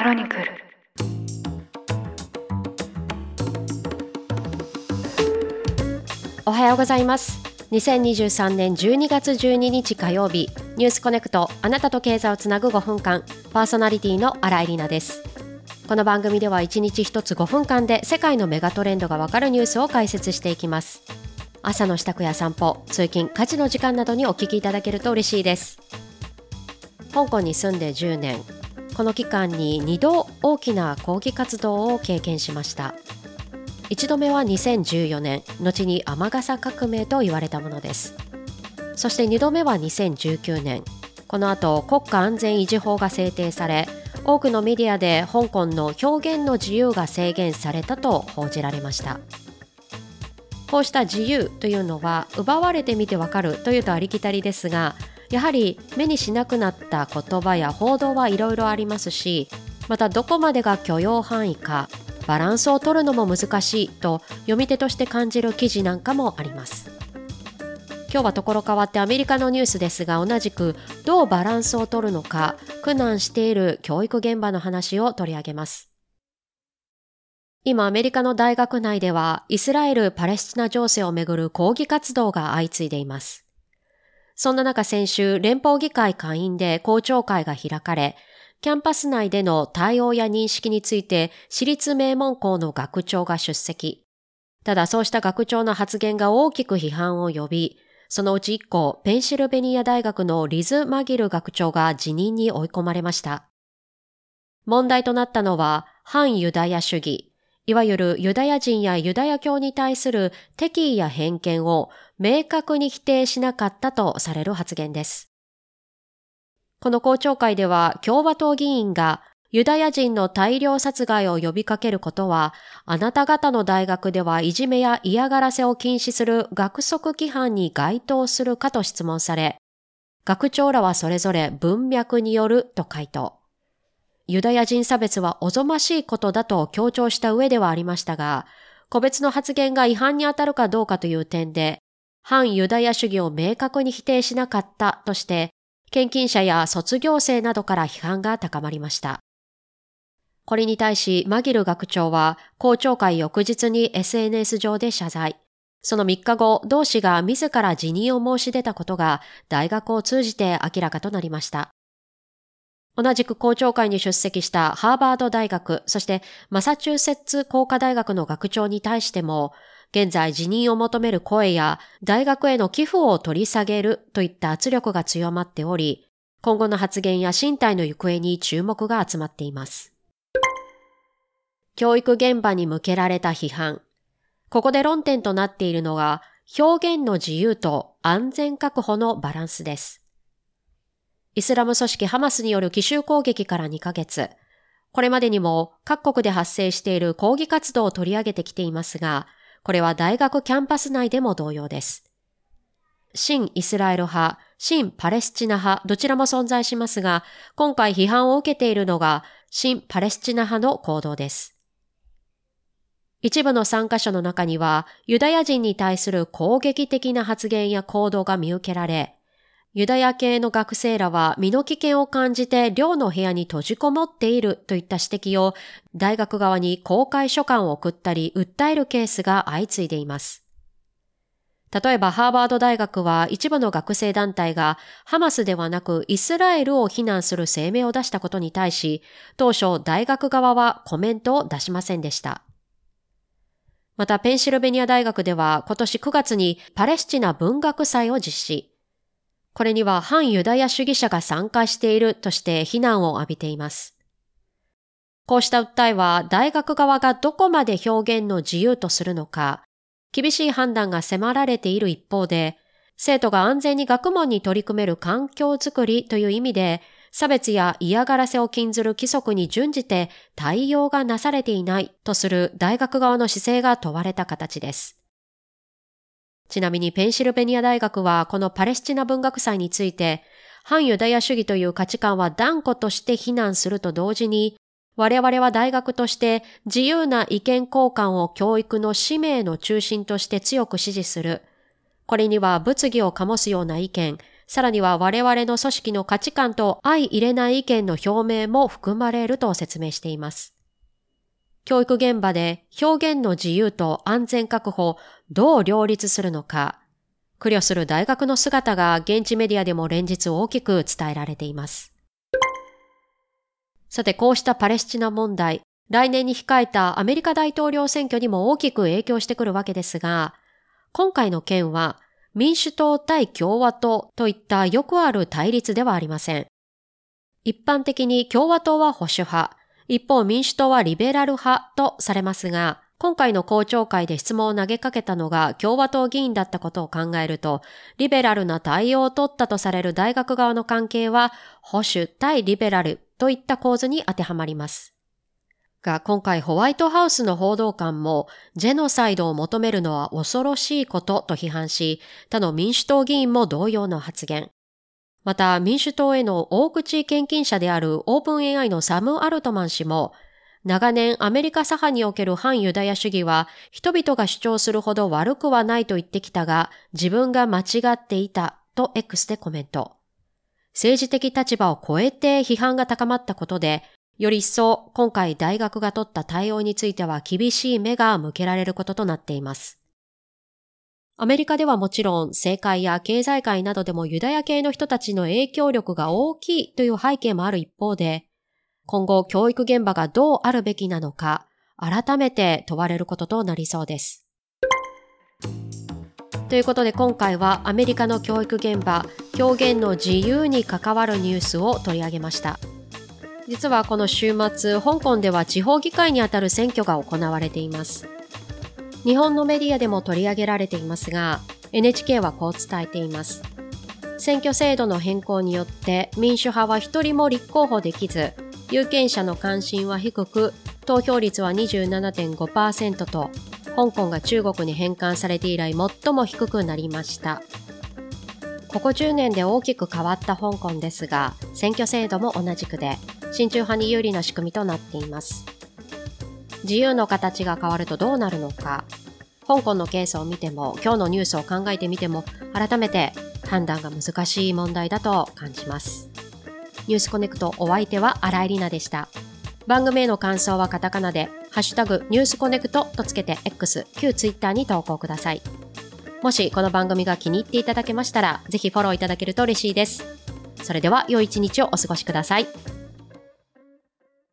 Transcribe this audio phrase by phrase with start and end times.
[0.00, 0.44] クロニクル。
[6.46, 7.38] おはようございます。
[7.70, 10.48] 2023年12月12日火曜日。
[10.78, 11.50] ニュースコネクト。
[11.60, 13.24] あなたと経済をつなぐ5分間。
[13.52, 15.22] パーソナリティの新井里奈です。
[15.86, 21.02] この番組では1日1つ5分間で世界のメガトレンドがわかるニュースを解説していきます。
[21.60, 25.78] 朝の支度や散歩通勤家事の時間などにお聞きいただけると嬉しいです。
[27.12, 28.42] 香港に住んで10年。
[29.00, 32.94] この期間に2度大きな抗議活動を経験しました。
[33.88, 38.14] 1度目は2014年後に雨傘革命と言われたものです。
[38.96, 40.84] そして2度目は2019年
[41.28, 43.88] この後国家安全維持法が制定され
[44.26, 49.18] 多くのメディアで香港の表現の自由が制限されたと報じられました。
[50.70, 54.94] こうした自由というのは奪われてみてわかるというとありきたりですが
[55.30, 59.48] やはり目にしなくなった言葉や報道はいろいろありますし
[59.88, 61.88] またどこまでが許容範囲か
[62.26, 66.90] バランスを取るのも難しいと読み手として感じる記事なんかもあります。
[68.12, 70.74] 今日はところ変わってアメリカのニュースですが同じく
[71.04, 75.90] どうバランスを取るのか苦難している教育現場の話を取り上げます。
[77.62, 83.49] 今アメリカの大学内ではイスラエル・パレスチナ情勢をめぐる抗議活動が相次いでいます。
[84.42, 88.16] そんな中先週連邦議会下院で公聴会が開かれ
[88.62, 94.06] キャンパス内での対応や認識について私立名門校の学長が出席。
[94.64, 97.76] ただそうした学長の発言が大きく批判を呼び、
[98.08, 103.50] そのうち1校、ペンシルベニア大学のリズ・マギル学長が辞任に追い込まれました。
[104.64, 107.29] 問題となったのは反ユダヤ主義、
[107.70, 115.30] いわゆるユダヤ人やユダヤ教に対する敵意や偏見を明確に否定しなかったとされる発言です。
[116.80, 122.54] この公聴会では共和党議員がユダヤ人の大量殺害を呼びかけることは、
[122.86, 129.58] あなた方の大学ではいじめや嫌がらせを禁止する学則規範に該当するかと質問され、
[130.24, 133.39] 学長らはそれぞれ文脈によると回答。
[134.30, 138.46] ユダヤ人差別はおぞましいことだと強調した上ではありましたが、
[138.88, 141.80] 個別の発言が違反に当たるかどうかという点で、
[142.22, 145.50] 反ユダヤ主義を明確に否定しなかったとして、
[145.90, 149.18] 献金者や卒業生などから批判が高まりました。
[150.44, 155.40] これに対し、マギル学長は、公聴会翌日に SNS 上で謝罪。
[155.82, 161.72] その3日後、同氏が自ら辞任を申し出たことが、大学を通じて明らかとなりました。
[163.02, 169.52] 同じく公聴会に出席したハーバード大学、そしてマサチューセッツ工科大学の学長に対しても、
[169.92, 176.06] 現在辞任を求める声や大学への寄付を取り下げるといった圧力が強まっており、
[176.42, 179.94] 今後の発言や身体の行方に注目が集まっています。
[181.74, 183.80] 教育現場に向けられた批判。
[184.50, 186.22] ここで論点となっているのが、
[186.58, 190.02] 表現の自由と安全確保のバランスです。
[191.34, 194.30] イスラム組織ハマスによる奇襲攻撃から2ヶ月、
[194.92, 199.28] これまでにも各国で発生している抗議活動を取り上げてきていますが、
[199.62, 202.10] これは大学キャンパス内でも同様です。
[203.14, 207.24] 新イスラエル派、新パレスチナ派、どちらも存在しますが、
[207.54, 211.56] 今回批判を受けているのが、新パレスチナ派の行動です。
[213.22, 219.19] 一部の参加者の中には、ユダヤ人に対する攻撃的な発言や行動が見受けられ、
[219.72, 225.04] ユダヤ系の学生らは身の危険を感じて寮の部屋に閉じこもっているといった指
[225.34, 225.54] 摘を
[225.94, 230.44] 大学側に公開書簡を送ったり訴えるケースが相次いでいます。
[231.72, 239.02] 例えばハーバード大学は一部の学生団体がハマスではなくイスラエルを非難する声明を出したことに対し、
[239.36, 242.42] 当初大学側はコメントを出しませんでした。
[243.96, 248.69] またペンシルベニア大学では今年9月にパレスチナ文学祭を実施。
[249.52, 253.96] これには反ユダヤ主義者が参加しているとして非難を浴びています。
[255.26, 259.62] こうした訴えは大学側がどこまで表現の自由とするのか、
[260.12, 262.56] 厳しい判断が迫られている一方で、
[262.96, 266.82] 生徒が安全に学問に取り組める環境づくりという意味で、
[267.12, 274.99] 差別や嫌がらせを禁ずる規則に準じて対応がなされていないとする大学側の姿勢が問われた形です。
[276.50, 280.22] ちなみにペンシルベニア大学はこのパレスチナ文学祭について、
[280.64, 284.56] 反ユダヤ主義という価値観は断固として非難すると同時に、
[284.96, 291.40] 我々は大学として自由な意見交換を教育の使命の中心として強く支持する。
[292.06, 300.59] これには物議を醸すような意見、さらには我々の組織の価値観と相入れない意見の表明も含まれると説明しています。
[301.64, 304.96] 教育現場で表現の自由と安全確保
[305.30, 306.80] どう両立するのか、
[307.38, 311.92] 苦慮する大学の姿が現地メディアでも連日大きく伝えられています。
[313.88, 320.34] さて、こうしたパレスチナ問題、来年に控えたアメリカ大統領選挙にも大きく影響してくるわけですが、
[320.92, 321.98] 今回の件は
[322.34, 326.46] 民主党対共和党といったよくある対立ではありません。
[327.42, 329.56] 一般的に共和党は保守派、
[329.90, 337.60] 一方民主党はリベラル派とされますが、今回の公聴会で質問を投げかけたのが共和党議員だったことを考えると、
[337.98, 344.94] リベラルな対応を取ったとされる大学側の関係は、保守対リベラルといった構図に当てはまります。
[345.82, 352.00] が、今回ホワイトハウスの報道官も、ジェノサイドを求めるのは恐ろしいことと批判し、
[352.30, 354.52] 他の民主党議員も同様の発言。
[355.24, 360.12] また、民主党への大口献金者であるオープン AI のサム・アルトマン氏も、
[360.64, 369.96] 長年アメリカ左派における反ユダヤ主義は人々が主張するほど悪くはないと言ってきたが自分が間違っていたと X でコメント。
[370.74, 373.82] 政治的立場を超えて批判が高まったことで
[374.18, 379.79] より一層今回大学が取った対応については厳しい目が向けられることとなっています。
[381.22, 388.24] アメリカではもちろん政界や経済界などでもユダヤ系の人たちの影響力が大きいという背景もある一方で、
[388.86, 391.46] 今後教育現場がどうあるべきなのか、
[391.76, 394.26] 改めて問われることとなりそうです。
[396.48, 399.04] ということで今回はアメリカの教育現場、
[399.38, 402.58] 表現の自由に関わるニュースを取り上げました。
[403.46, 408.08] 実はこの週末、香港では地方議会にあたる選挙が行われています。
[409.04, 411.40] 日本のメディアでも取り上げられていますが、
[411.72, 413.42] NHK はこう伝えています。
[414.18, 418.32] 選挙制度の変更によって民主派は一人も立候補できず、
[418.70, 420.52] 有権者の関心は低く、
[420.84, 423.30] 投票率は27.5%と、
[423.76, 427.42] 香港が中国に返還されて以来最も低くなりました。
[428.68, 432.98] ここ10年で大きく変わった香港ですが、選挙制度も同じくで、
[433.32, 435.59] 親中派に有利な仕組みとなっています。
[436.64, 438.84] 自由の形が変わるとどうなるのか、
[439.46, 443.12] 香港のケースを見ても、今日のニュースを考えてみても、改めて
[443.48, 446.08] 判断が難しい問題だと感じます。
[446.86, 449.08] ニュースコネクトお相手は新井里奈でした。
[449.66, 455.42] 番組への感想はカタカナで、ハッシュタグニュースコネクトとつけて X、旧 Twitter に投稿ください。
[456.22, 460.04] もしこの番組が気に入っていただけましたら、ぜひフォローいただけると嬉しいです。
[460.62, 462.46] それでは良い一日をお過ごしください。